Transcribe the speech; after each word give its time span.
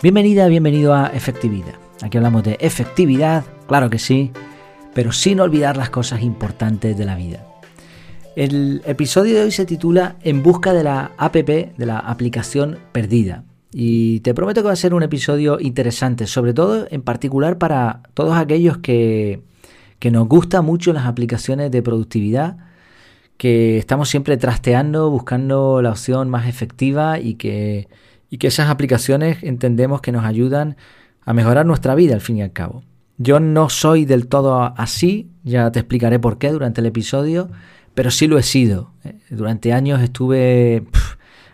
Bienvenida, 0.00 0.46
bienvenido 0.46 0.94
a 0.94 1.08
Efectividad. 1.08 1.74
Aquí 2.02 2.18
hablamos 2.18 2.44
de 2.44 2.56
efectividad, 2.60 3.44
claro 3.66 3.90
que 3.90 3.98
sí, 3.98 4.30
pero 4.94 5.10
sin 5.10 5.40
olvidar 5.40 5.76
las 5.76 5.90
cosas 5.90 6.22
importantes 6.22 6.96
de 6.96 7.04
la 7.04 7.16
vida. 7.16 7.44
El 8.36 8.80
episodio 8.86 9.34
de 9.34 9.42
hoy 9.42 9.50
se 9.50 9.66
titula 9.66 10.14
En 10.22 10.44
busca 10.44 10.72
de 10.72 10.84
la 10.84 11.10
APP, 11.18 11.76
de 11.76 11.86
la 11.86 11.98
aplicación 11.98 12.78
perdida. 12.92 13.42
Y 13.72 14.20
te 14.20 14.34
prometo 14.34 14.62
que 14.62 14.68
va 14.68 14.72
a 14.72 14.76
ser 14.76 14.94
un 14.94 15.02
episodio 15.02 15.58
interesante, 15.58 16.28
sobre 16.28 16.54
todo 16.54 16.86
en 16.92 17.02
particular 17.02 17.58
para 17.58 18.02
todos 18.14 18.36
aquellos 18.36 18.78
que, 18.78 19.42
que 19.98 20.12
nos 20.12 20.28
gustan 20.28 20.64
mucho 20.64 20.92
las 20.92 21.06
aplicaciones 21.06 21.72
de 21.72 21.82
productividad, 21.82 22.56
que 23.36 23.78
estamos 23.78 24.08
siempre 24.08 24.36
trasteando, 24.36 25.10
buscando 25.10 25.82
la 25.82 25.90
opción 25.90 26.30
más 26.30 26.46
efectiva 26.46 27.18
y 27.18 27.34
que 27.34 27.88
y 28.30 28.38
que 28.38 28.48
esas 28.48 28.68
aplicaciones 28.68 29.42
entendemos 29.42 30.00
que 30.00 30.12
nos 30.12 30.24
ayudan 30.24 30.76
a 31.24 31.32
mejorar 31.32 31.66
nuestra 31.66 31.94
vida 31.94 32.14
al 32.14 32.20
fin 32.20 32.38
y 32.38 32.42
al 32.42 32.52
cabo. 32.52 32.82
Yo 33.18 33.40
no 33.40 33.68
soy 33.68 34.04
del 34.04 34.28
todo 34.28 34.72
así, 34.76 35.28
ya 35.42 35.72
te 35.72 35.80
explicaré 35.80 36.18
por 36.18 36.38
qué 36.38 36.50
durante 36.50 36.80
el 36.80 36.86
episodio, 36.86 37.50
pero 37.94 38.10
sí 38.10 38.28
lo 38.28 38.38
he 38.38 38.42
sido. 38.44 38.92
Eh, 39.04 39.18
durante 39.30 39.72
años 39.72 40.00
estuve 40.00 40.84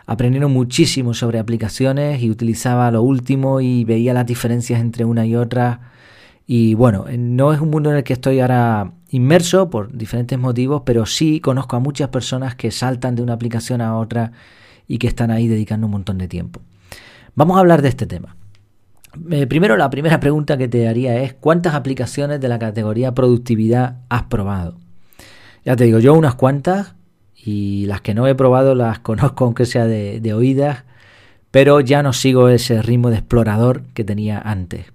aprendiendo 0.06 0.48
muchísimo 0.48 1.14
sobre 1.14 1.38
aplicaciones 1.38 2.22
y 2.22 2.30
utilizaba 2.30 2.90
lo 2.90 3.02
último 3.02 3.62
y 3.62 3.84
veía 3.84 4.12
las 4.12 4.26
diferencias 4.26 4.80
entre 4.80 5.06
una 5.06 5.24
y 5.24 5.36
otra. 5.36 5.92
Y 6.46 6.74
bueno, 6.74 7.08
eh, 7.08 7.16
no 7.16 7.54
es 7.54 7.60
un 7.60 7.70
mundo 7.70 7.90
en 7.90 7.96
el 7.96 8.04
que 8.04 8.12
estoy 8.12 8.40
ahora 8.40 8.92
inmerso 9.08 9.70
por 9.70 9.96
diferentes 9.96 10.38
motivos, 10.38 10.82
pero 10.84 11.06
sí 11.06 11.40
conozco 11.40 11.76
a 11.76 11.80
muchas 11.80 12.10
personas 12.10 12.54
que 12.54 12.70
saltan 12.70 13.14
de 13.14 13.22
una 13.22 13.32
aplicación 13.32 13.80
a 13.80 13.96
otra 13.96 14.32
y 14.86 14.98
que 14.98 15.06
están 15.06 15.30
ahí 15.30 15.48
dedicando 15.48 15.86
un 15.86 15.92
montón 15.92 16.18
de 16.18 16.28
tiempo. 16.28 16.60
Vamos 17.34 17.56
a 17.56 17.60
hablar 17.60 17.82
de 17.82 17.88
este 17.88 18.06
tema. 18.06 18.36
Eh, 19.30 19.46
primero, 19.46 19.76
la 19.76 19.90
primera 19.90 20.20
pregunta 20.20 20.56
que 20.56 20.68
te 20.68 20.88
haría 20.88 21.22
es, 21.22 21.34
¿cuántas 21.34 21.74
aplicaciones 21.74 22.40
de 22.40 22.48
la 22.48 22.58
categoría 22.58 23.14
productividad 23.14 23.98
has 24.08 24.24
probado? 24.24 24.76
Ya 25.64 25.76
te 25.76 25.84
digo, 25.84 25.98
yo 25.98 26.14
unas 26.14 26.34
cuantas 26.34 26.94
y 27.36 27.86
las 27.86 28.00
que 28.00 28.14
no 28.14 28.26
he 28.26 28.34
probado 28.34 28.74
las 28.74 28.98
conozco 29.00 29.44
aunque 29.44 29.66
sea 29.66 29.86
de, 29.86 30.20
de 30.20 30.34
oídas, 30.34 30.84
pero 31.50 31.80
ya 31.80 32.02
no 32.02 32.12
sigo 32.12 32.48
ese 32.48 32.82
ritmo 32.82 33.10
de 33.10 33.18
explorador 33.18 33.82
que 33.94 34.04
tenía 34.04 34.40
antes. 34.40 34.86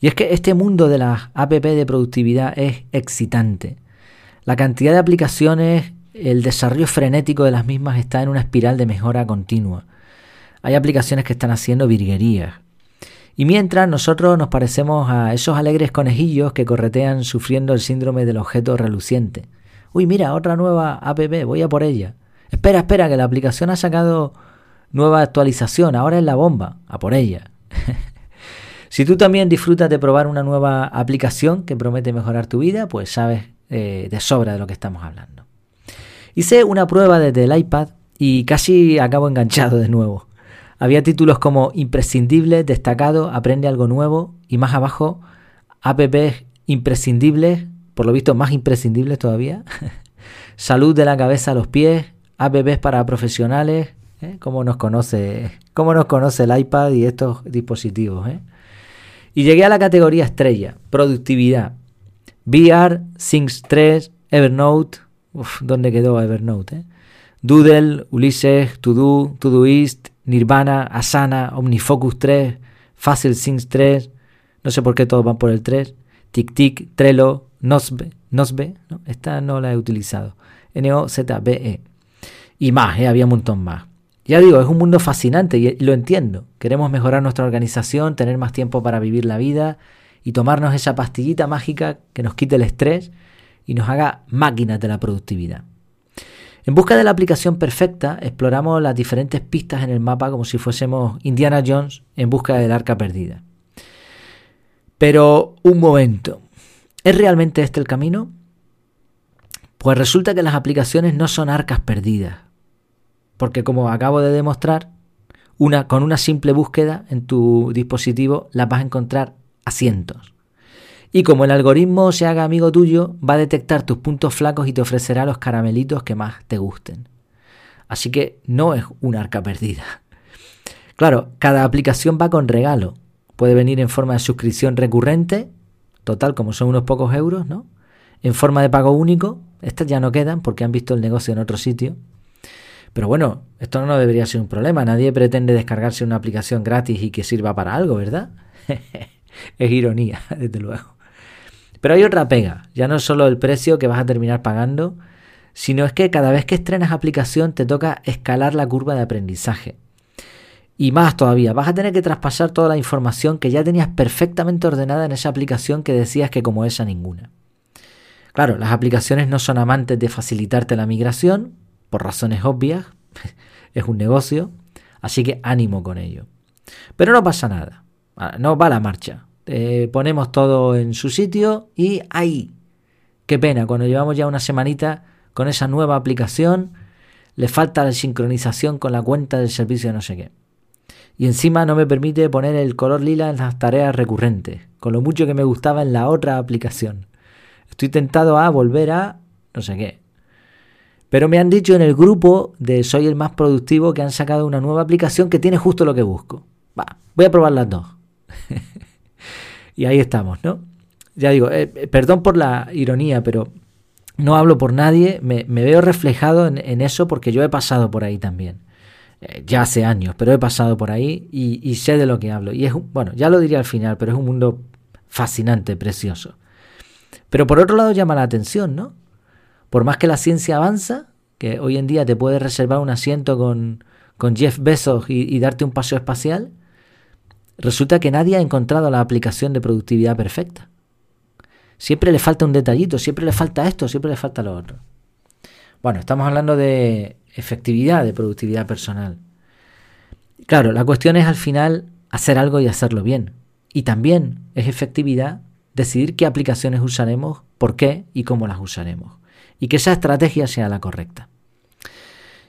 Y 0.00 0.08
es 0.08 0.14
que 0.14 0.34
este 0.34 0.54
mundo 0.54 0.88
de 0.88 0.98
las 0.98 1.30
APP 1.34 1.64
de 1.64 1.86
productividad 1.86 2.58
es 2.58 2.84
excitante. 2.92 3.76
La 4.44 4.56
cantidad 4.56 4.92
de 4.92 4.98
aplicaciones 4.98 5.92
el 6.14 6.42
desarrollo 6.42 6.86
frenético 6.86 7.44
de 7.44 7.50
las 7.50 7.64
mismas 7.64 7.98
está 7.98 8.22
en 8.22 8.28
una 8.28 8.40
espiral 8.40 8.76
de 8.76 8.86
mejora 8.86 9.26
continua. 9.26 9.84
Hay 10.62 10.74
aplicaciones 10.74 11.24
que 11.24 11.32
están 11.32 11.50
haciendo 11.50 11.86
virguerías. 11.86 12.54
Y 13.34 13.44
mientras 13.44 13.88
nosotros 13.88 14.38
nos 14.38 14.48
parecemos 14.48 15.10
a 15.10 15.32
esos 15.32 15.56
alegres 15.56 15.90
conejillos 15.90 16.52
que 16.52 16.64
corretean 16.64 17.24
sufriendo 17.24 17.72
el 17.72 17.80
síndrome 17.80 18.24
del 18.24 18.36
objeto 18.36 18.76
reluciente. 18.76 19.46
Uy, 19.92 20.06
mira, 20.06 20.34
otra 20.34 20.56
nueva 20.56 20.94
app, 20.94 21.18
voy 21.44 21.62
a 21.62 21.68
por 21.68 21.82
ella. 21.82 22.14
Espera, 22.50 22.80
espera, 22.80 23.08
que 23.08 23.16
la 23.16 23.24
aplicación 23.24 23.70
ha 23.70 23.76
sacado 23.76 24.34
nueva 24.90 25.22
actualización, 25.22 25.96
ahora 25.96 26.18
es 26.18 26.24
la 26.24 26.34
bomba, 26.34 26.76
a 26.86 26.98
por 26.98 27.14
ella. 27.14 27.50
si 28.90 29.04
tú 29.04 29.16
también 29.16 29.48
disfrutas 29.48 29.88
de 29.88 29.98
probar 29.98 30.26
una 30.26 30.42
nueva 30.42 30.84
aplicación 30.84 31.64
que 31.64 31.76
promete 31.76 32.12
mejorar 32.12 32.46
tu 32.46 32.58
vida, 32.58 32.88
pues 32.88 33.10
sabes 33.10 33.44
eh, 33.70 34.08
de 34.10 34.20
sobra 34.20 34.52
de 34.52 34.58
lo 34.58 34.66
que 34.66 34.74
estamos 34.74 35.02
hablando. 35.02 35.46
Hice 36.34 36.64
una 36.64 36.86
prueba 36.86 37.18
desde 37.18 37.44
el 37.44 37.56
iPad 37.56 37.88
y 38.18 38.44
casi 38.44 38.98
acabo 38.98 39.28
enganchado 39.28 39.78
de 39.78 39.88
nuevo. 39.88 40.26
Había 40.82 41.04
títulos 41.04 41.38
como 41.38 41.70
imprescindible, 41.76 42.64
destacado, 42.64 43.30
aprende 43.30 43.68
algo 43.68 43.86
nuevo 43.86 44.34
y 44.48 44.58
más 44.58 44.74
abajo 44.74 45.20
apps 45.80 46.44
imprescindibles, 46.66 47.66
por 47.94 48.04
lo 48.04 48.12
visto 48.12 48.34
más 48.34 48.50
imprescindibles 48.50 49.16
todavía. 49.20 49.62
Salud 50.56 50.92
de 50.92 51.04
la 51.04 51.16
cabeza 51.16 51.52
a 51.52 51.54
los 51.54 51.68
pies, 51.68 52.06
apps 52.36 52.78
para 52.78 53.06
profesionales, 53.06 53.94
¿eh? 54.22 54.38
¿Cómo, 54.40 54.64
nos 54.64 54.76
conoce, 54.76 55.52
¿Cómo 55.72 55.94
nos 55.94 56.06
conoce 56.06 56.42
el 56.42 56.58
iPad 56.58 56.90
y 56.90 57.04
estos 57.04 57.44
dispositivos? 57.44 58.26
Eh? 58.26 58.40
Y 59.34 59.44
llegué 59.44 59.64
a 59.64 59.68
la 59.68 59.78
categoría 59.78 60.24
estrella, 60.24 60.78
productividad. 60.90 61.74
VR, 62.44 63.02
Things 63.30 63.62
3, 63.68 64.10
Evernote, 64.32 64.98
Uf, 65.32 65.62
¿dónde 65.62 65.92
quedó 65.92 66.20
Evernote? 66.20 66.78
Eh? 66.78 66.84
Doodle, 67.40 68.06
Ulises, 68.10 68.80
Todo, 68.80 69.36
Todoist, 69.38 70.08
Nirvana, 70.24 70.82
Asana, 70.84 71.52
OmniFocus 71.54 72.18
3, 72.18 72.58
Facile 72.94 73.34
Things 73.34 73.68
3, 73.68 74.10
no 74.64 74.70
sé 74.70 74.82
por 74.82 74.94
qué 74.94 75.06
todos 75.06 75.24
van 75.24 75.38
por 75.38 75.50
el 75.50 75.62
3, 75.62 75.94
TicTic, 76.30 76.94
Trello, 76.94 77.48
Nosbe, 77.60 78.10
Nosbe, 78.30 78.74
¿no? 78.88 79.00
esta 79.06 79.40
no 79.40 79.60
la 79.60 79.72
he 79.72 79.76
utilizado, 79.76 80.36
N-O-Z-B-E. 80.74 81.80
Y 82.58 82.72
más, 82.72 82.98
¿eh? 82.98 83.08
había 83.08 83.24
un 83.24 83.30
montón 83.30 83.64
más. 83.64 83.86
Ya 84.24 84.38
digo, 84.38 84.60
es 84.60 84.68
un 84.68 84.78
mundo 84.78 85.00
fascinante 85.00 85.58
y 85.58 85.76
lo 85.78 85.92
entiendo. 85.92 86.46
Queremos 86.58 86.90
mejorar 86.90 87.22
nuestra 87.22 87.44
organización, 87.44 88.14
tener 88.14 88.38
más 88.38 88.52
tiempo 88.52 88.82
para 88.82 89.00
vivir 89.00 89.24
la 89.24 89.36
vida 89.36 89.78
y 90.22 90.30
tomarnos 90.30 90.72
esa 90.74 90.94
pastillita 90.94 91.48
mágica 91.48 91.98
que 92.12 92.22
nos 92.22 92.34
quite 92.34 92.54
el 92.54 92.62
estrés 92.62 93.10
y 93.66 93.74
nos 93.74 93.88
haga 93.88 94.22
máquinas 94.28 94.78
de 94.78 94.88
la 94.88 95.00
productividad. 95.00 95.64
En 96.64 96.74
busca 96.76 96.96
de 96.96 97.02
la 97.02 97.10
aplicación 97.10 97.56
perfecta, 97.56 98.18
exploramos 98.22 98.80
las 98.80 98.94
diferentes 98.94 99.40
pistas 99.40 99.82
en 99.82 99.90
el 99.90 99.98
mapa 99.98 100.30
como 100.30 100.44
si 100.44 100.58
fuésemos 100.58 101.18
Indiana 101.24 101.62
Jones 101.66 102.02
en 102.14 102.30
busca 102.30 102.54
del 102.54 102.70
arca 102.70 102.96
perdida. 102.96 103.42
Pero 104.96 105.56
un 105.62 105.80
momento, 105.80 106.40
¿es 107.02 107.18
realmente 107.18 107.62
este 107.62 107.80
el 107.80 107.88
camino? 107.88 108.30
Pues 109.76 109.98
resulta 109.98 110.34
que 110.34 110.44
las 110.44 110.54
aplicaciones 110.54 111.14
no 111.14 111.26
son 111.26 111.50
arcas 111.50 111.80
perdidas, 111.80 112.38
porque 113.36 113.64
como 113.64 113.90
acabo 113.90 114.20
de 114.20 114.30
demostrar, 114.30 114.90
una, 115.58 115.88
con 115.88 116.04
una 116.04 116.16
simple 116.16 116.52
búsqueda 116.52 117.04
en 117.08 117.26
tu 117.26 117.72
dispositivo 117.74 118.48
las 118.52 118.68
vas 118.68 118.78
a 118.78 118.84
encontrar 118.84 119.34
a 119.64 119.72
cientos. 119.72 120.31
Y 121.12 121.24
como 121.24 121.44
el 121.44 121.50
algoritmo 121.50 122.10
se 122.10 122.26
haga 122.26 122.42
amigo 122.42 122.72
tuyo, 122.72 123.16
va 123.22 123.34
a 123.34 123.38
detectar 123.38 123.82
tus 123.82 123.98
puntos 123.98 124.34
flacos 124.34 124.66
y 124.66 124.72
te 124.72 124.80
ofrecerá 124.80 125.26
los 125.26 125.36
caramelitos 125.36 126.02
que 126.02 126.14
más 126.14 126.36
te 126.46 126.56
gusten. 126.56 127.06
Así 127.86 128.10
que 128.10 128.40
no 128.46 128.72
es 128.72 128.84
una 129.02 129.20
arca 129.20 129.42
perdida. 129.42 129.84
Claro, 130.96 131.28
cada 131.38 131.64
aplicación 131.64 132.16
va 132.20 132.30
con 132.30 132.48
regalo. 132.48 132.94
Puede 133.36 133.54
venir 133.54 133.78
en 133.80 133.90
forma 133.90 134.14
de 134.14 134.20
suscripción 134.20 134.76
recurrente, 134.78 135.50
total 136.04 136.34
como 136.34 136.54
son 136.54 136.68
unos 136.68 136.84
pocos 136.84 137.14
euros, 137.14 137.46
¿no? 137.46 137.66
En 138.22 138.32
forma 138.32 138.62
de 138.62 138.70
pago 138.70 138.92
único, 138.92 139.40
estas 139.60 139.86
ya 139.86 140.00
no 140.00 140.12
quedan 140.12 140.40
porque 140.40 140.64
han 140.64 140.72
visto 140.72 140.94
el 140.94 141.02
negocio 141.02 141.32
en 141.32 141.40
otro 141.40 141.58
sitio. 141.58 141.96
Pero 142.94 143.08
bueno, 143.08 143.42
esto 143.58 143.84
no 143.84 143.98
debería 143.98 144.24
ser 144.24 144.40
un 144.40 144.48
problema. 144.48 144.84
Nadie 144.84 145.12
pretende 145.12 145.52
descargarse 145.52 146.04
una 146.04 146.16
aplicación 146.16 146.64
gratis 146.64 147.02
y 147.02 147.10
que 147.10 147.24
sirva 147.24 147.54
para 147.54 147.74
algo, 147.74 147.96
¿verdad? 147.96 148.30
es 149.58 149.70
ironía, 149.70 150.20
desde 150.38 150.60
luego. 150.60 151.01
Pero 151.82 151.94
hay 151.94 152.04
otra 152.04 152.28
pega, 152.28 152.62
ya 152.76 152.86
no 152.86 152.94
es 152.94 153.02
solo 153.02 153.26
el 153.26 153.38
precio 153.38 153.76
que 153.76 153.88
vas 153.88 153.98
a 153.98 154.06
terminar 154.06 154.40
pagando, 154.40 154.96
sino 155.52 155.84
es 155.84 155.92
que 155.92 156.12
cada 156.12 156.30
vez 156.30 156.44
que 156.44 156.54
estrenas 156.54 156.92
aplicación 156.92 157.54
te 157.54 157.66
toca 157.66 158.00
escalar 158.04 158.54
la 158.54 158.68
curva 158.68 158.94
de 158.94 159.00
aprendizaje. 159.02 159.76
Y 160.78 160.92
más 160.92 161.16
todavía, 161.16 161.52
vas 161.52 161.66
a 161.66 161.74
tener 161.74 161.92
que 161.92 162.00
traspasar 162.00 162.52
toda 162.52 162.68
la 162.68 162.76
información 162.76 163.36
que 163.36 163.50
ya 163.50 163.64
tenías 163.64 163.88
perfectamente 163.88 164.68
ordenada 164.68 165.04
en 165.04 165.10
esa 165.10 165.28
aplicación 165.28 165.82
que 165.82 165.92
decías 165.92 166.30
que 166.30 166.44
como 166.44 166.64
esa 166.64 166.84
ninguna. 166.84 167.30
Claro, 168.32 168.58
las 168.58 168.70
aplicaciones 168.70 169.26
no 169.26 169.40
son 169.40 169.58
amantes 169.58 169.98
de 169.98 170.08
facilitarte 170.08 170.76
la 170.76 170.86
migración, 170.86 171.56
por 171.90 172.04
razones 172.04 172.44
obvias, 172.44 172.86
es 173.74 173.84
un 173.86 173.98
negocio, 173.98 174.52
así 175.00 175.24
que 175.24 175.40
ánimo 175.42 175.82
con 175.82 175.98
ello. 175.98 176.26
Pero 176.94 177.12
no 177.12 177.24
pasa 177.24 177.48
nada, 177.48 177.82
no 178.38 178.56
va 178.56 178.68
la 178.68 178.78
marcha. 178.78 179.26
Eh, 179.46 179.88
ponemos 179.92 180.32
todo 180.32 180.76
en 180.76 180.94
su 180.94 181.10
sitio 181.10 181.68
y 181.74 182.02
ahí. 182.10 182.52
Qué 183.26 183.38
pena, 183.38 183.66
cuando 183.66 183.86
llevamos 183.86 184.16
ya 184.16 184.26
una 184.26 184.40
semanita 184.40 185.04
con 185.34 185.48
esa 185.48 185.68
nueva 185.68 185.96
aplicación, 185.96 186.72
le 187.36 187.48
falta 187.48 187.84
la 187.84 187.92
sincronización 187.92 188.78
con 188.78 188.92
la 188.92 189.02
cuenta 189.02 189.38
del 189.38 189.50
servicio 189.50 189.88
de 189.88 189.94
no 189.94 190.02
sé 190.02 190.16
qué. 190.16 190.30
Y 191.16 191.26
encima 191.26 191.66
no 191.66 191.76
me 191.76 191.86
permite 191.86 192.28
poner 192.30 192.54
el 192.56 192.76
color 192.76 193.00
lila 193.00 193.30
en 193.30 193.36
las 193.36 193.58
tareas 193.58 193.94
recurrentes, 193.94 194.62
con 194.80 194.92
lo 194.92 195.00
mucho 195.00 195.26
que 195.26 195.34
me 195.34 195.44
gustaba 195.44 195.82
en 195.82 195.92
la 195.92 196.08
otra 196.08 196.38
aplicación. 196.38 197.06
Estoy 197.70 197.88
tentado 197.88 198.38
a 198.38 198.50
volver 198.50 198.90
a 198.90 199.18
no 199.54 199.62
sé 199.62 199.76
qué. 199.76 200.00
Pero 201.08 201.28
me 201.28 201.38
han 201.38 201.50
dicho 201.50 201.74
en 201.74 201.82
el 201.82 201.94
grupo 201.94 202.54
de 202.58 202.84
Soy 202.84 203.06
el 203.06 203.14
más 203.14 203.32
productivo 203.32 203.92
que 203.92 204.02
han 204.02 204.10
sacado 204.10 204.46
una 204.46 204.60
nueva 204.60 204.82
aplicación 204.82 205.28
que 205.28 205.38
tiene 205.38 205.58
justo 205.58 205.84
lo 205.84 205.94
que 205.94 206.02
busco. 206.02 206.46
Va, 206.78 206.86
voy 207.14 207.26
a 207.26 207.30
probar 207.30 207.52
las 207.52 207.68
dos. 207.68 207.86
Y 209.82 209.86
ahí 209.86 209.98
estamos, 209.98 210.38
¿no? 210.44 210.60
Ya 211.16 211.30
digo, 211.30 211.50
eh, 211.50 211.72
eh, 211.74 211.88
perdón 211.88 212.22
por 212.22 212.36
la 212.36 212.68
ironía, 212.72 213.24
pero 213.24 213.48
no 214.16 214.36
hablo 214.36 214.56
por 214.56 214.72
nadie, 214.72 215.18
me, 215.24 215.42
veo 215.42 215.80
reflejado 215.80 216.46
en, 216.46 216.80
eso 216.80 217.08
porque 217.08 217.32
yo 217.32 217.42
he 217.42 217.48
pasado 217.48 217.90
por 217.90 218.04
ahí 218.04 218.16
también. 218.16 218.60
eh, 219.20 219.42
ya 219.44 219.62
hace 219.62 219.84
años, 219.84 220.14
pero 220.16 220.30
he 220.30 220.38
pasado 220.38 220.76
por 220.76 220.92
ahí 220.92 221.28
y, 221.32 221.74
sé 221.74 221.96
de 221.96 222.06
lo 222.06 222.20
que 222.20 222.30
hablo. 222.30 222.52
Y 222.52 222.64
es, 222.64 222.72
bueno, 222.92 223.10
ya 223.16 223.28
lo 223.28 223.40
diría 223.40 223.58
al 223.58 223.64
final, 223.64 223.96
pero 223.96 224.12
es 224.12 224.18
un 224.18 224.24
mundo 224.24 224.60
fascinante, 225.08 225.74
precioso. 225.74 226.36
Pero 227.28 227.48
por 227.48 227.58
otro 227.58 227.76
lado 227.76 227.90
llama 227.90 228.14
la 228.14 228.22
atención, 228.22 228.76
¿no? 228.76 228.94
Por 229.68 229.82
más 229.82 229.96
que 229.96 230.06
la 230.06 230.16
ciencia 230.16 230.58
avanza, 230.58 231.08
que 231.38 231.58
hoy 231.58 231.76
en 231.76 231.88
día 231.88 232.06
te 232.06 232.14
puede 232.14 232.38
reservar 232.38 232.78
un 232.78 232.90
asiento 232.90 233.36
con, 233.36 233.82
con 234.16 234.36
Jeff 234.36 234.60
Bezos 234.60 235.06
y, 235.08 235.40
darte 235.40 235.64
un 235.64 235.72
paseo 235.72 235.98
espacial, 235.98 236.52
resulta 237.62 238.00
que 238.00 238.10
nadie 238.10 238.36
ha 238.36 238.40
encontrado 238.40 238.90
la 238.90 239.00
aplicación 239.00 239.52
de 239.52 239.60
productividad 239.60 240.16
perfecta. 240.16 240.68
Siempre 241.78 242.12
le 242.12 242.18
falta 242.18 242.44
un 242.44 242.52
detallito, 242.52 242.98
siempre 242.98 243.24
le 243.24 243.32
falta 243.32 243.66
esto, 243.66 243.88
siempre 243.88 244.10
le 244.10 244.16
falta 244.16 244.42
lo 244.42 244.54
otro. 244.54 244.78
Bueno, 245.82 246.00
estamos 246.00 246.26
hablando 246.26 246.56
de 246.56 247.16
efectividad, 247.34 248.04
de 248.04 248.12
productividad 248.12 248.66
personal. 248.66 249.18
Claro, 250.46 250.72
la 250.72 250.84
cuestión 250.84 251.16
es 251.16 251.26
al 251.26 251.34
final 251.34 251.86
hacer 252.10 252.38
algo 252.38 252.60
y 252.60 252.68
hacerlo 252.68 253.02
bien. 253.02 253.32
Y 253.72 253.82
también 253.82 254.40
es 254.54 254.68
efectividad 254.68 255.40
decidir 255.74 256.14
qué 256.14 256.26
aplicaciones 256.26 256.80
usaremos, 256.80 257.42
por 257.58 257.76
qué 257.76 258.04
y 258.12 258.24
cómo 258.24 258.46
las 258.46 258.60
usaremos. 258.60 259.18
Y 259.58 259.68
que 259.68 259.76
esa 259.76 259.92
estrategia 259.92 260.46
sea 260.46 260.68
la 260.68 260.80
correcta. 260.80 261.28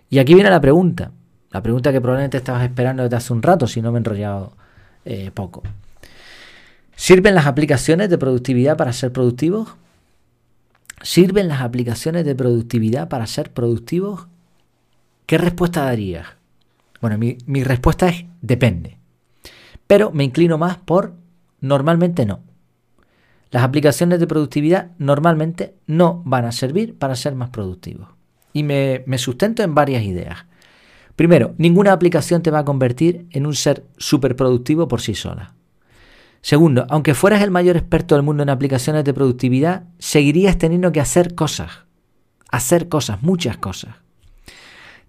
Y 0.09 0.19
aquí 0.19 0.33
viene 0.33 0.49
la 0.49 0.61
pregunta. 0.61 1.11
La 1.51 1.61
pregunta 1.61 1.91
que 1.91 2.01
probablemente 2.01 2.37
estabas 2.37 2.63
esperando 2.63 3.03
desde 3.03 3.15
hace 3.15 3.31
un 3.31 3.43
rato, 3.43 3.67
si 3.67 3.81
no 3.81 3.91
me 3.91 3.97
he 3.97 4.01
enrollado 4.01 4.57
eh, 5.05 5.31
poco. 5.33 5.63
¿Sirven 6.95 7.35
las 7.35 7.47
aplicaciones 7.47 8.09
de 8.09 8.17
productividad 8.17 8.77
para 8.77 8.93
ser 8.93 9.11
productivos? 9.11 9.75
¿Sirven 11.01 11.47
las 11.47 11.61
aplicaciones 11.61 12.25
de 12.25 12.35
productividad 12.35 13.09
para 13.09 13.27
ser 13.27 13.51
productivos? 13.51 14.27
¿Qué 15.25 15.37
respuesta 15.37 15.83
darías? 15.85 16.27
Bueno, 17.01 17.17
mi, 17.17 17.37
mi 17.45 17.63
respuesta 17.63 18.07
es 18.07 18.25
depende. 18.41 18.97
Pero 19.87 20.11
me 20.11 20.23
inclino 20.23 20.57
más 20.57 20.77
por 20.77 21.13
normalmente 21.59 22.25
no. 22.25 22.41
Las 23.51 23.63
aplicaciones 23.63 24.19
de 24.19 24.27
productividad 24.27 24.91
normalmente 24.97 25.75
no 25.85 26.21
van 26.25 26.45
a 26.45 26.51
servir 26.51 26.97
para 26.97 27.15
ser 27.15 27.35
más 27.35 27.49
productivos. 27.49 28.09
Y 28.53 28.63
me, 28.63 29.03
me 29.05 29.17
sustento 29.17 29.61
en 29.63 29.75
varias 29.75 30.03
ideas. 30.03 30.45
Primero, 31.15 31.53
ninguna 31.57 31.91
aplicación 31.91 32.41
te 32.41 32.51
va 32.51 32.59
a 32.59 32.65
convertir 32.65 33.27
en 33.31 33.45
un 33.45 33.55
ser 33.55 33.85
superproductivo 33.97 34.87
por 34.87 35.01
sí 35.01 35.13
sola. 35.13 35.53
Segundo, 36.41 36.85
aunque 36.89 37.13
fueras 37.13 37.41
el 37.41 37.51
mayor 37.51 37.77
experto 37.77 38.15
del 38.15 38.23
mundo 38.23 38.43
en 38.43 38.49
aplicaciones 38.49 39.03
de 39.05 39.13
productividad, 39.13 39.83
seguirías 39.99 40.57
teniendo 40.57 40.91
que 40.91 40.99
hacer 40.99 41.35
cosas. 41.35 41.71
Hacer 42.51 42.89
cosas, 42.89 43.21
muchas 43.23 43.57
cosas. 43.57 43.95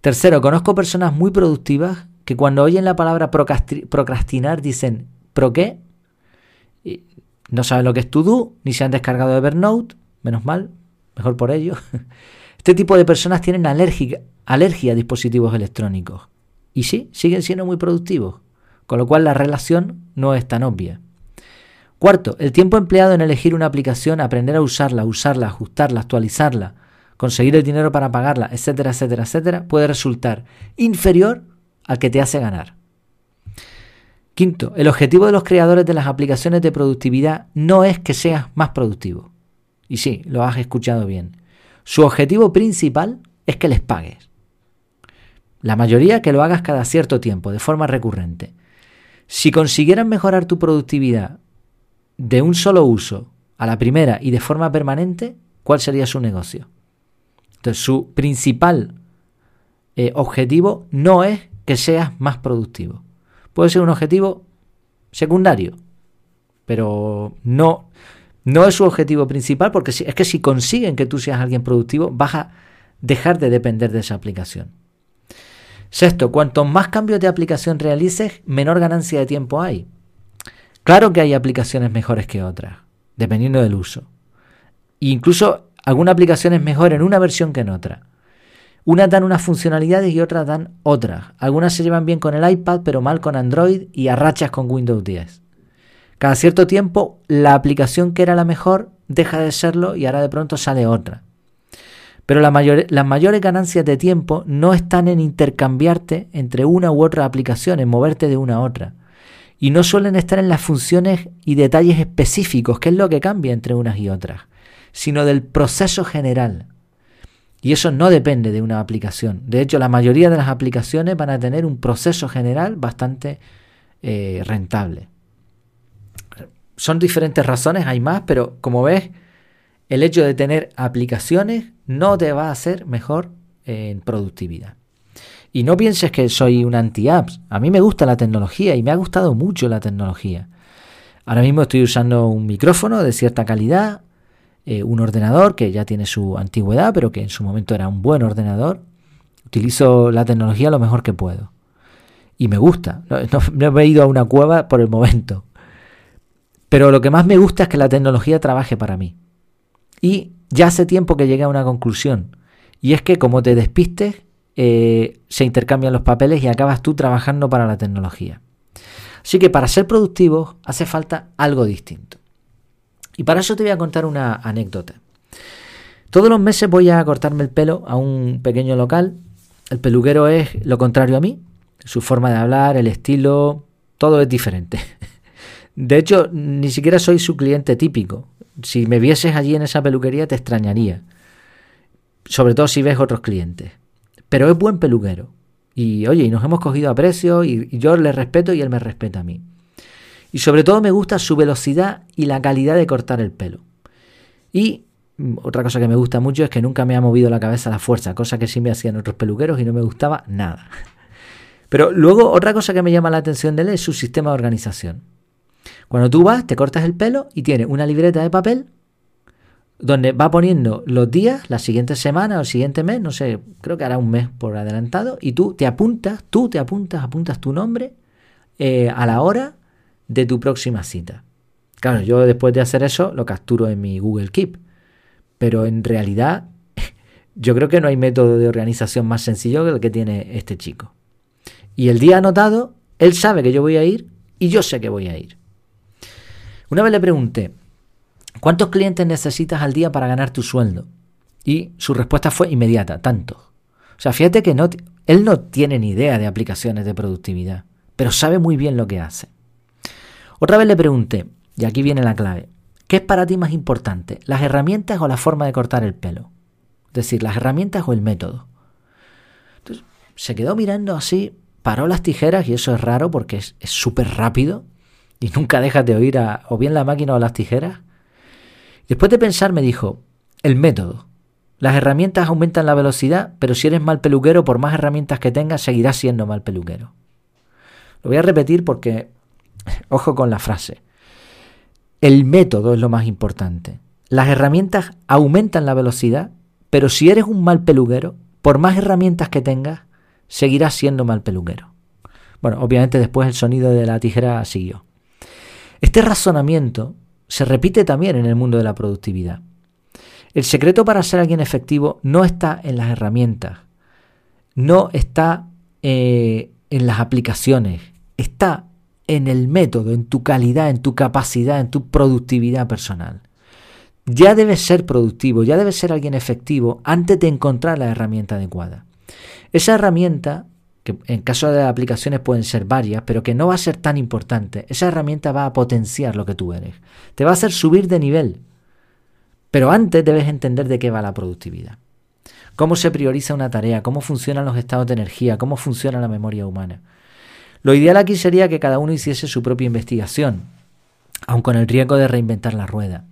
Tercero, 0.00 0.40
conozco 0.40 0.74
personas 0.74 1.12
muy 1.12 1.30
productivas 1.30 2.06
que 2.24 2.36
cuando 2.36 2.62
oyen 2.62 2.84
la 2.84 2.96
palabra 2.96 3.30
procrastinar 3.30 4.62
dicen, 4.62 5.08
¿pro 5.32 5.52
qué? 5.52 5.78
no 7.50 7.64
saben 7.64 7.84
lo 7.84 7.94
que 7.94 8.00
es 8.00 8.10
to 8.10 8.22
do, 8.22 8.52
ni 8.64 8.72
se 8.72 8.84
han 8.84 8.90
descargado 8.90 9.32
de 9.32 9.38
Evernote, 9.38 9.96
menos 10.22 10.44
mal, 10.44 10.70
mejor 11.16 11.36
por 11.36 11.50
ello. 11.50 11.76
Este 12.64 12.74
tipo 12.74 12.96
de 12.96 13.04
personas 13.04 13.42
tienen 13.42 13.66
alergia, 13.66 14.22
alergia 14.46 14.92
a 14.92 14.94
dispositivos 14.94 15.52
electrónicos. 15.52 16.30
Y 16.72 16.84
sí, 16.84 17.10
siguen 17.12 17.42
siendo 17.42 17.66
muy 17.66 17.76
productivos, 17.76 18.36
con 18.86 18.98
lo 18.98 19.06
cual 19.06 19.24
la 19.24 19.34
relación 19.34 20.06
no 20.14 20.34
es 20.34 20.48
tan 20.48 20.62
obvia. 20.62 21.02
Cuarto, 21.98 22.36
el 22.38 22.52
tiempo 22.52 22.78
empleado 22.78 23.12
en 23.12 23.20
elegir 23.20 23.54
una 23.54 23.66
aplicación, 23.66 24.18
aprender 24.18 24.56
a 24.56 24.62
usarla, 24.62 25.04
usarla, 25.04 25.48
ajustarla, 25.48 26.00
actualizarla, 26.00 26.74
conseguir 27.18 27.54
el 27.54 27.64
dinero 27.64 27.92
para 27.92 28.10
pagarla, 28.10 28.48
etcétera, 28.50 28.92
etcétera, 28.92 29.24
etcétera, 29.24 29.68
puede 29.68 29.86
resultar 29.86 30.46
inferior 30.78 31.42
al 31.86 31.98
que 31.98 32.08
te 32.08 32.22
hace 32.22 32.40
ganar. 32.40 32.76
Quinto, 34.34 34.72
el 34.76 34.88
objetivo 34.88 35.26
de 35.26 35.32
los 35.32 35.44
creadores 35.44 35.84
de 35.84 35.92
las 35.92 36.06
aplicaciones 36.06 36.62
de 36.62 36.72
productividad 36.72 37.48
no 37.52 37.84
es 37.84 37.98
que 37.98 38.14
seas 38.14 38.46
más 38.54 38.70
productivo. 38.70 39.32
Y 39.86 39.98
sí, 39.98 40.22
lo 40.24 40.44
has 40.44 40.56
escuchado 40.56 41.04
bien. 41.04 41.43
Su 41.84 42.02
objetivo 42.04 42.52
principal 42.52 43.20
es 43.46 43.56
que 43.56 43.68
les 43.68 43.80
pagues. 43.80 44.30
La 45.60 45.76
mayoría 45.76 46.22
que 46.22 46.32
lo 46.32 46.42
hagas 46.42 46.62
cada 46.62 46.84
cierto 46.84 47.20
tiempo, 47.20 47.52
de 47.52 47.58
forma 47.58 47.86
recurrente. 47.86 48.54
Si 49.26 49.50
consiguieran 49.50 50.08
mejorar 50.08 50.46
tu 50.46 50.58
productividad 50.58 51.38
de 52.16 52.42
un 52.42 52.54
solo 52.54 52.84
uso 52.84 53.30
a 53.56 53.66
la 53.66 53.78
primera 53.78 54.18
y 54.20 54.30
de 54.30 54.40
forma 54.40 54.70
permanente, 54.72 55.36
¿cuál 55.62 55.80
sería 55.80 56.06
su 56.06 56.20
negocio? 56.20 56.68
Entonces, 57.56 57.82
su 57.82 58.12
principal 58.12 58.94
eh, 59.96 60.12
objetivo 60.14 60.86
no 60.90 61.24
es 61.24 61.48
que 61.64 61.76
seas 61.76 62.18
más 62.20 62.38
productivo. 62.38 63.02
Puede 63.52 63.70
ser 63.70 63.82
un 63.82 63.88
objetivo 63.88 64.42
secundario, 65.12 65.76
pero 66.66 67.34
no, 67.42 67.88
no 68.44 68.66
es 68.66 68.74
su 68.74 68.84
objetivo 68.84 69.26
principal 69.26 69.72
porque 69.72 69.90
es 69.90 70.14
que 70.14 70.24
si 70.24 70.40
consiguen 70.40 70.96
que 70.96 71.06
tú 71.06 71.18
seas 71.18 71.40
alguien 71.40 71.62
productivo, 71.62 72.10
vas 72.10 72.34
a 72.34 72.50
dejar 73.00 73.38
de 73.38 73.50
depender 73.50 73.90
de 73.90 74.00
esa 74.00 74.14
aplicación. 74.14 74.70
Sexto, 75.90 76.32
cuanto 76.32 76.64
más 76.64 76.88
cambios 76.88 77.20
de 77.20 77.28
aplicación 77.28 77.78
realices, 77.78 78.42
menor 78.44 78.80
ganancia 78.80 79.20
de 79.20 79.26
tiempo 79.26 79.62
hay. 79.62 79.86
Claro 80.82 81.12
que 81.12 81.20
hay 81.20 81.32
aplicaciones 81.32 81.90
mejores 81.90 82.26
que 82.26 82.42
otras, 82.42 82.78
dependiendo 83.16 83.62
del 83.62 83.74
uso. 83.74 84.04
incluso 85.00 85.70
alguna 85.84 86.12
aplicación 86.12 86.52
es 86.54 86.62
mejor 86.62 86.92
en 86.92 87.02
una 87.02 87.18
versión 87.18 87.52
que 87.52 87.60
en 87.60 87.68
otra. 87.68 88.06
Unas 88.84 89.08
dan 89.08 89.24
unas 89.24 89.40
funcionalidades 89.40 90.12
y 90.12 90.20
otras 90.20 90.46
dan 90.46 90.74
otras. 90.82 91.26
Algunas 91.38 91.74
se 91.74 91.82
llevan 91.82 92.06
bien 92.06 92.18
con 92.18 92.34
el 92.34 92.50
iPad, 92.50 92.80
pero 92.84 93.00
mal 93.00 93.20
con 93.20 93.36
Android 93.36 93.88
y 93.92 94.08
a 94.08 94.16
rachas 94.16 94.50
con 94.50 94.70
Windows 94.70 95.04
10. 95.04 95.43
Cada 96.18 96.34
cierto 96.34 96.66
tiempo, 96.66 97.18
la 97.28 97.54
aplicación 97.54 98.12
que 98.12 98.22
era 98.22 98.34
la 98.34 98.44
mejor 98.44 98.90
deja 99.08 99.40
de 99.40 99.52
serlo 99.52 99.96
y 99.96 100.06
ahora 100.06 100.22
de 100.22 100.28
pronto 100.28 100.56
sale 100.56 100.86
otra. 100.86 101.22
Pero 102.26 102.40
las 102.40 103.06
mayores 103.06 103.40
ganancias 103.40 103.84
de 103.84 103.96
tiempo 103.98 104.44
no 104.46 104.72
están 104.72 105.08
en 105.08 105.20
intercambiarte 105.20 106.28
entre 106.32 106.64
una 106.64 106.90
u 106.90 107.04
otra 107.04 107.26
aplicación, 107.26 107.80
en 107.80 107.88
moverte 107.88 108.28
de 108.28 108.38
una 108.38 108.54
a 108.54 108.60
otra. 108.60 108.94
Y 109.58 109.70
no 109.70 109.82
suelen 109.82 110.16
estar 110.16 110.38
en 110.38 110.48
las 110.48 110.62
funciones 110.62 111.28
y 111.44 111.54
detalles 111.54 111.98
específicos, 111.98 112.80
que 112.80 112.88
es 112.88 112.94
lo 112.94 113.10
que 113.10 113.20
cambia 113.20 113.52
entre 113.52 113.74
unas 113.74 113.98
y 113.98 114.08
otras 114.08 114.42
sino 114.94 115.26
del 115.26 115.42
proceso 115.42 116.04
general. 116.04 116.68
Y 117.60 117.72
eso 117.72 117.90
no 117.90 118.10
depende 118.10 118.52
de 118.52 118.62
una 118.62 118.78
aplicación. 118.78 119.42
De 119.46 119.60
hecho, 119.60 119.78
la 119.78 119.88
mayoría 119.88 120.30
de 120.30 120.36
las 120.36 120.48
aplicaciones 120.48 121.16
van 121.16 121.30
a 121.30 121.38
tener 121.38 121.66
un 121.66 121.78
proceso 121.78 122.28
general 122.28 122.76
bastante 122.76 123.40
eh, 124.02 124.42
rentable. 124.44 125.08
Son 126.76 126.98
diferentes 126.98 127.44
razones, 127.44 127.86
hay 127.86 128.00
más, 128.00 128.22
pero 128.26 128.56
como 128.60 128.82
ves, 128.82 129.10
el 129.88 130.02
hecho 130.02 130.24
de 130.24 130.34
tener 130.34 130.70
aplicaciones 130.76 131.72
no 131.86 132.18
te 132.18 132.32
va 132.32 132.48
a 132.48 132.52
hacer 132.52 132.86
mejor 132.86 133.30
en 133.64 134.00
productividad. 134.00 134.74
Y 135.52 135.62
no 135.62 135.76
pienses 135.76 136.10
que 136.10 136.28
soy 136.28 136.64
un 136.64 136.74
anti-apps. 136.74 137.40
A 137.48 137.60
mí 137.60 137.70
me 137.70 137.80
gusta 137.80 138.06
la 138.06 138.16
tecnología 138.16 138.74
y 138.74 138.82
me 138.82 138.90
ha 138.90 138.96
gustado 138.96 139.34
mucho 139.34 139.68
la 139.68 139.78
tecnología. 139.78 140.48
Ahora 141.26 141.42
mismo 141.42 141.62
estoy 141.62 141.82
usando 141.82 142.26
un 142.26 142.46
micrófono 142.46 143.02
de 143.02 143.12
cierta 143.12 143.44
calidad, 143.44 144.02
eh, 144.66 144.82
un 144.82 145.00
ordenador 145.00 145.54
que 145.54 145.70
ya 145.70 145.84
tiene 145.84 146.06
su 146.06 146.36
antigüedad, 146.36 146.92
pero 146.92 147.12
que 147.12 147.22
en 147.22 147.28
su 147.28 147.44
momento 147.44 147.74
era 147.74 147.86
un 147.86 148.02
buen 148.02 148.22
ordenador. 148.22 148.80
Utilizo 149.46 150.10
la 150.10 150.24
tecnología 150.24 150.70
lo 150.70 150.78
mejor 150.78 151.02
que 151.02 151.12
puedo. 151.12 151.52
Y 152.36 152.48
me 152.48 152.58
gusta. 152.58 153.02
No, 153.08 153.70
me 153.72 153.82
he 153.82 153.86
ido 153.86 154.02
a 154.02 154.06
una 154.06 154.24
cueva 154.24 154.66
por 154.66 154.80
el 154.80 154.88
momento. 154.88 155.44
Pero 156.68 156.90
lo 156.90 157.00
que 157.00 157.10
más 157.10 157.26
me 157.26 157.36
gusta 157.36 157.64
es 157.64 157.68
que 157.68 157.76
la 157.76 157.88
tecnología 157.88 158.40
trabaje 158.40 158.76
para 158.76 158.96
mí. 158.96 159.16
Y 160.00 160.32
ya 160.50 160.68
hace 160.68 160.86
tiempo 160.86 161.16
que 161.16 161.26
llegué 161.26 161.44
a 161.44 161.48
una 161.48 161.64
conclusión. 161.64 162.36
Y 162.80 162.92
es 162.92 163.02
que 163.02 163.16
como 163.16 163.42
te 163.42 163.54
despistes, 163.54 164.22
eh, 164.56 165.20
se 165.28 165.44
intercambian 165.44 165.92
los 165.92 166.02
papeles 166.02 166.42
y 166.42 166.48
acabas 166.48 166.82
tú 166.82 166.94
trabajando 166.94 167.48
para 167.48 167.66
la 167.66 167.78
tecnología. 167.78 168.40
Así 169.24 169.38
que 169.38 169.50
para 169.50 169.68
ser 169.68 169.86
productivo 169.86 170.56
hace 170.64 170.86
falta 170.86 171.28
algo 171.36 171.64
distinto. 171.64 172.18
Y 173.16 173.24
para 173.24 173.40
eso 173.40 173.56
te 173.56 173.62
voy 173.62 173.72
a 173.72 173.78
contar 173.78 174.04
una 174.04 174.34
anécdota. 174.34 175.00
Todos 176.10 176.28
los 176.28 176.38
meses 176.38 176.68
voy 176.68 176.90
a 176.90 177.04
cortarme 177.04 177.42
el 177.42 177.50
pelo 177.50 177.82
a 177.86 177.96
un 177.96 178.40
pequeño 178.42 178.76
local. 178.76 179.16
El 179.70 179.80
peluquero 179.80 180.28
es 180.28 180.64
lo 180.64 180.78
contrario 180.78 181.16
a 181.16 181.20
mí. 181.20 181.42
Su 181.84 182.00
forma 182.00 182.30
de 182.30 182.36
hablar, 182.36 182.76
el 182.76 182.86
estilo, 182.86 183.64
todo 183.98 184.20
es 184.20 184.28
diferente. 184.28 184.78
De 185.76 185.96
hecho, 185.96 186.28
ni 186.32 186.70
siquiera 186.70 186.98
soy 186.98 187.18
su 187.18 187.36
cliente 187.36 187.76
típico. 187.76 188.28
Si 188.62 188.86
me 188.86 189.00
vieses 189.00 189.34
allí 189.34 189.54
en 189.54 189.62
esa 189.62 189.82
peluquería 189.82 190.26
te 190.26 190.36
extrañaría. 190.36 191.02
Sobre 192.24 192.54
todo 192.54 192.68
si 192.68 192.82
ves 192.82 192.98
otros 192.98 193.20
clientes. 193.20 193.72
Pero 194.28 194.50
es 194.50 194.56
buen 194.56 194.78
peluquero. 194.78 195.30
Y 195.74 196.06
oye, 196.06 196.24
y 196.24 196.30
nos 196.30 196.44
hemos 196.44 196.60
cogido 196.60 196.90
a 196.90 196.94
precio 196.94 197.42
y 197.42 197.68
yo 197.72 197.96
le 197.96 198.12
respeto 198.12 198.52
y 198.52 198.62
él 198.62 198.70
me 198.70 198.78
respeta 198.78 199.20
a 199.20 199.24
mí. 199.24 199.40
Y 200.30 200.38
sobre 200.38 200.64
todo 200.64 200.80
me 200.80 200.90
gusta 200.90 201.18
su 201.18 201.36
velocidad 201.36 202.02
y 202.16 202.26
la 202.26 202.42
calidad 202.42 202.76
de 202.76 202.86
cortar 202.86 203.20
el 203.20 203.30
pelo. 203.30 203.60
Y 204.52 204.84
mm, 205.16 205.38
otra 205.42 205.62
cosa 205.62 205.80
que 205.80 205.88
me 205.88 205.96
gusta 205.96 206.20
mucho 206.20 206.44
es 206.44 206.50
que 206.50 206.62
nunca 206.62 206.84
me 206.84 206.96
ha 206.96 207.00
movido 207.00 207.30
la 207.30 207.40
cabeza 207.40 207.70
a 207.70 207.72
la 207.72 207.78
fuerza, 207.78 208.14
cosa 208.14 208.38
que 208.38 208.46
sí 208.46 208.60
me 208.60 208.70
hacían 208.70 208.96
otros 208.96 209.16
peluqueros 209.16 209.60
y 209.60 209.64
no 209.64 209.72
me 209.72 209.82
gustaba 209.82 210.24
nada. 210.26 210.68
Pero 211.68 211.90
luego 211.92 212.30
otra 212.30 212.52
cosa 212.52 212.72
que 212.72 212.82
me 212.82 212.92
llama 212.92 213.10
la 213.10 213.18
atención 213.18 213.56
de 213.56 213.62
él 213.62 213.68
es 213.70 213.80
su 213.80 213.92
sistema 213.92 214.30
de 214.30 214.34
organización. 214.34 215.02
Cuando 215.94 216.10
tú 216.10 216.24
vas, 216.24 216.44
te 216.44 216.56
cortas 216.56 216.82
el 216.82 216.92
pelo 216.92 217.28
y 217.34 217.44
tiene 217.44 217.66
una 217.66 217.86
libreta 217.86 218.20
de 218.20 218.28
papel 218.28 218.66
donde 219.78 220.10
va 220.10 220.28
poniendo 220.28 220.82
los 220.88 221.08
días, 221.08 221.48
la 221.48 221.60
siguiente 221.60 221.94
semana 221.94 222.38
o 222.38 222.40
el 222.40 222.46
siguiente 222.46 222.82
mes, 222.82 223.00
no 223.00 223.12
sé, 223.12 223.38
creo 223.60 223.78
que 223.78 223.84
hará 223.84 223.96
un 223.96 224.10
mes 224.10 224.28
por 224.28 224.56
adelantado, 224.56 225.18
y 225.20 225.34
tú 225.34 225.54
te 225.54 225.68
apuntas, 225.68 226.24
tú 226.30 226.48
te 226.48 226.58
apuntas, 226.58 227.04
apuntas 227.04 227.40
tu 227.40 227.52
nombre 227.52 227.94
eh, 228.58 228.90
a 228.90 229.06
la 229.06 229.20
hora 229.20 229.54
de 230.08 230.26
tu 230.26 230.40
próxima 230.40 230.82
cita. 230.82 231.22
Claro, 231.78 232.00
yo 232.00 232.26
después 232.26 232.52
de 232.52 232.60
hacer 232.60 232.82
eso 232.82 233.14
lo 233.14 233.24
capturo 233.24 233.68
en 233.68 233.80
mi 233.80 234.00
Google 234.00 234.30
Keep, 234.30 234.58
pero 235.38 235.64
en 235.64 235.84
realidad 235.84 236.48
yo 237.36 237.54
creo 237.54 237.68
que 237.68 237.80
no 237.80 237.86
hay 237.86 237.96
método 237.96 238.36
de 238.36 238.48
organización 238.48 239.06
más 239.06 239.22
sencillo 239.22 239.64
que 239.64 239.70
el 239.70 239.78
que 239.78 239.90
tiene 239.90 240.36
este 240.36 240.56
chico. 240.56 240.92
Y 241.76 241.88
el 241.88 242.00
día 242.00 242.18
anotado, 242.18 242.74
él 242.98 243.14
sabe 243.14 243.44
que 243.44 243.52
yo 243.52 243.62
voy 243.62 243.76
a 243.76 243.84
ir 243.84 244.08
y 244.40 244.48
yo 244.48 244.60
sé 244.60 244.80
que 244.80 244.88
voy 244.88 245.06
a 245.06 245.16
ir. 245.16 245.38
Una 246.70 246.82
vez 246.82 246.92
le 246.92 247.00
pregunté, 247.00 247.54
¿cuántos 248.40 248.68
clientes 248.68 249.06
necesitas 249.06 249.62
al 249.62 249.72
día 249.72 249.92
para 249.92 250.06
ganar 250.06 250.30
tu 250.30 250.42
sueldo? 250.42 250.86
Y 251.44 251.72
su 251.76 251.92
respuesta 251.94 252.30
fue 252.30 252.50
inmediata, 252.50 253.00
tantos. 253.02 253.38
O 253.38 254.00
sea, 254.00 254.12
fíjate 254.12 254.42
que 254.42 254.54
no, 254.54 254.68
él 255.06 255.24
no 255.24 255.40
tiene 255.40 255.78
ni 255.78 255.90
idea 255.90 256.18
de 256.18 256.26
aplicaciones 256.26 256.84
de 256.84 256.94
productividad, 256.94 257.64
pero 257.96 258.10
sabe 258.10 258.38
muy 258.38 258.56
bien 258.56 258.76
lo 258.76 258.86
que 258.86 259.00
hace. 259.00 259.28
Otra 260.40 260.56
vez 260.56 260.66
le 260.66 260.76
pregunté, 260.76 261.26
y 261.56 261.64
aquí 261.64 261.82
viene 261.82 262.02
la 262.02 262.14
clave, 262.14 262.48
¿qué 262.86 262.96
es 262.96 263.02
para 263.02 263.26
ti 263.26 263.36
más 263.36 263.52
importante, 263.52 264.20
las 264.24 264.42
herramientas 264.42 265.00
o 265.00 265.08
la 265.08 265.16
forma 265.16 265.46
de 265.46 265.52
cortar 265.52 265.84
el 265.84 265.94
pelo? 265.94 266.30
Es 266.88 266.94
decir, 266.94 267.22
las 267.22 267.36
herramientas 267.36 267.84
o 267.86 267.92
el 267.92 268.00
método. 268.00 268.46
Entonces, 269.58 269.84
se 270.16 270.34
quedó 270.34 270.56
mirando 270.56 270.96
así, 270.96 271.36
paró 271.62 271.86
las 271.86 272.02
tijeras, 272.02 272.48
y 272.48 272.54
eso 272.54 272.74
es 272.74 272.80
raro 272.80 273.10
porque 273.10 273.36
es 273.36 273.54
súper 273.60 274.08
rápido, 274.16 274.64
y 275.20 275.28
nunca 275.30 275.60
dejas 275.60 275.84
de 275.86 275.96
oír 275.96 276.18
a, 276.18 276.42
o 276.48 276.58
bien 276.58 276.74
la 276.74 276.84
máquina 276.84 277.14
o 277.14 277.18
las 277.18 277.32
tijeras. 277.32 277.80
Después 278.88 279.10
de 279.10 279.18
pensar 279.18 279.52
me 279.52 279.62
dijo, 279.62 280.00
el 280.42 280.56
método. 280.56 281.06
Las 281.58 281.76
herramientas 281.76 282.28
aumentan 282.28 282.66
la 282.66 282.74
velocidad, 282.74 283.34
pero 283.38 283.54
si 283.54 283.68
eres 283.68 283.80
mal 283.80 284.00
peluquero, 284.00 284.44
por 284.44 284.58
más 284.58 284.74
herramientas 284.74 285.18
que 285.18 285.30
tengas, 285.30 285.62
seguirás 285.62 285.96
siendo 285.96 286.26
mal 286.26 286.42
peluquero. 286.42 286.92
Lo 288.02 288.10
voy 288.10 288.18
a 288.18 288.22
repetir 288.22 288.64
porque, 288.64 289.10
ojo 289.88 290.14
con 290.14 290.28
la 290.28 290.38
frase. 290.38 290.82
El 292.00 292.24
método 292.24 292.74
es 292.74 292.80
lo 292.80 292.90
más 292.90 293.06
importante. 293.06 293.80
Las 294.10 294.28
herramientas 294.28 294.90
aumentan 295.06 295.64
la 295.64 295.72
velocidad, 295.72 296.30
pero 296.68 296.90
si 296.90 297.08
eres 297.08 297.24
un 297.24 297.42
mal 297.42 297.64
peluquero, 297.64 298.16
por 298.42 298.58
más 298.58 298.76
herramientas 298.76 299.30
que 299.30 299.40
tengas, 299.40 299.80
seguirás 300.28 300.74
siendo 300.74 301.06
mal 301.06 301.22
peluquero. 301.22 301.72
Bueno, 302.42 302.60
obviamente 302.60 302.98
después 302.98 303.26
el 303.26 303.32
sonido 303.32 303.70
de 303.70 303.86
la 303.86 304.00
tijera 304.00 304.44
siguió. 304.44 304.84
Este 305.84 306.00
razonamiento 306.00 306.94
se 307.28 307.44
repite 307.44 307.84
también 307.84 308.16
en 308.16 308.24
el 308.24 308.36
mundo 308.36 308.56
de 308.56 308.64
la 308.64 308.74
productividad. 308.74 309.40
El 310.32 310.44
secreto 310.44 310.82
para 310.82 311.02
ser 311.02 311.20
alguien 311.20 311.40
efectivo 311.40 312.00
no 312.02 312.24
está 312.24 312.58
en 312.64 312.76
las 312.76 312.88
herramientas, 312.88 313.58
no 314.54 314.88
está 314.94 315.46
eh, 315.82 316.50
en 316.70 316.86
las 316.86 317.00
aplicaciones, 317.00 317.82
está 318.16 318.64
en 319.08 319.28
el 319.28 319.46
método, 319.46 319.92
en 319.92 320.06
tu 320.06 320.22
calidad, 320.22 320.70
en 320.70 320.80
tu 320.80 320.94
capacidad, 320.94 321.60
en 321.60 321.68
tu 321.68 321.90
productividad 321.90 322.66
personal. 322.66 323.20
Ya 324.06 324.34
debes 324.34 324.62
ser 324.62 324.86
productivo, 324.86 325.44
ya 325.44 325.58
debes 325.58 325.76
ser 325.76 325.92
alguien 325.92 326.14
efectivo 326.14 326.80
antes 326.84 327.20
de 327.20 327.28
encontrar 327.28 327.78
la 327.78 327.90
herramienta 327.90 328.36
adecuada. 328.36 328.86
Esa 329.52 329.74
herramienta 329.74 330.46
que 330.84 330.96
en 331.06 331.22
caso 331.22 331.50
de 331.50 331.62
aplicaciones 331.62 332.20
pueden 332.20 332.44
ser 332.44 332.66
varias, 332.66 333.02
pero 333.06 333.22
que 333.22 333.34
no 333.34 333.46
va 333.46 333.54
a 333.54 333.58
ser 333.58 333.78
tan 333.78 333.96
importante. 333.96 334.66
Esa 334.68 334.88
herramienta 334.88 335.32
va 335.32 335.46
a 335.46 335.52
potenciar 335.54 336.14
lo 336.14 336.26
que 336.26 336.34
tú 336.34 336.52
eres. 336.52 336.74
Te 337.14 337.24
va 337.24 337.30
a 337.30 337.32
hacer 337.32 337.52
subir 337.52 337.88
de 337.88 337.98
nivel. 337.98 338.40
Pero 339.50 339.70
antes 339.70 340.04
debes 340.04 340.28
entender 340.28 340.68
de 340.68 340.78
qué 340.78 340.90
va 340.90 341.00
la 341.00 341.14
productividad. 341.14 341.78
Cómo 342.54 342.76
se 342.76 342.90
prioriza 342.90 343.32
una 343.32 343.50
tarea, 343.50 343.82
cómo 343.82 344.02
funcionan 344.02 344.44
los 344.44 344.58
estados 344.58 344.86
de 344.86 344.92
energía, 344.92 345.38
cómo 345.38 345.56
funciona 345.56 346.00
la 346.00 346.08
memoria 346.08 346.46
humana. 346.46 346.82
Lo 347.62 347.72
ideal 347.72 347.96
aquí 347.96 348.16
sería 348.16 348.48
que 348.50 348.60
cada 348.60 348.78
uno 348.78 348.92
hiciese 348.92 349.26
su 349.26 349.42
propia 349.42 349.66
investigación, 349.66 350.42
aun 351.26 351.40
con 351.40 351.56
el 351.56 351.66
riesgo 351.66 351.96
de 351.96 352.08
reinventar 352.08 352.52
la 352.52 352.66
rueda. 352.66 353.04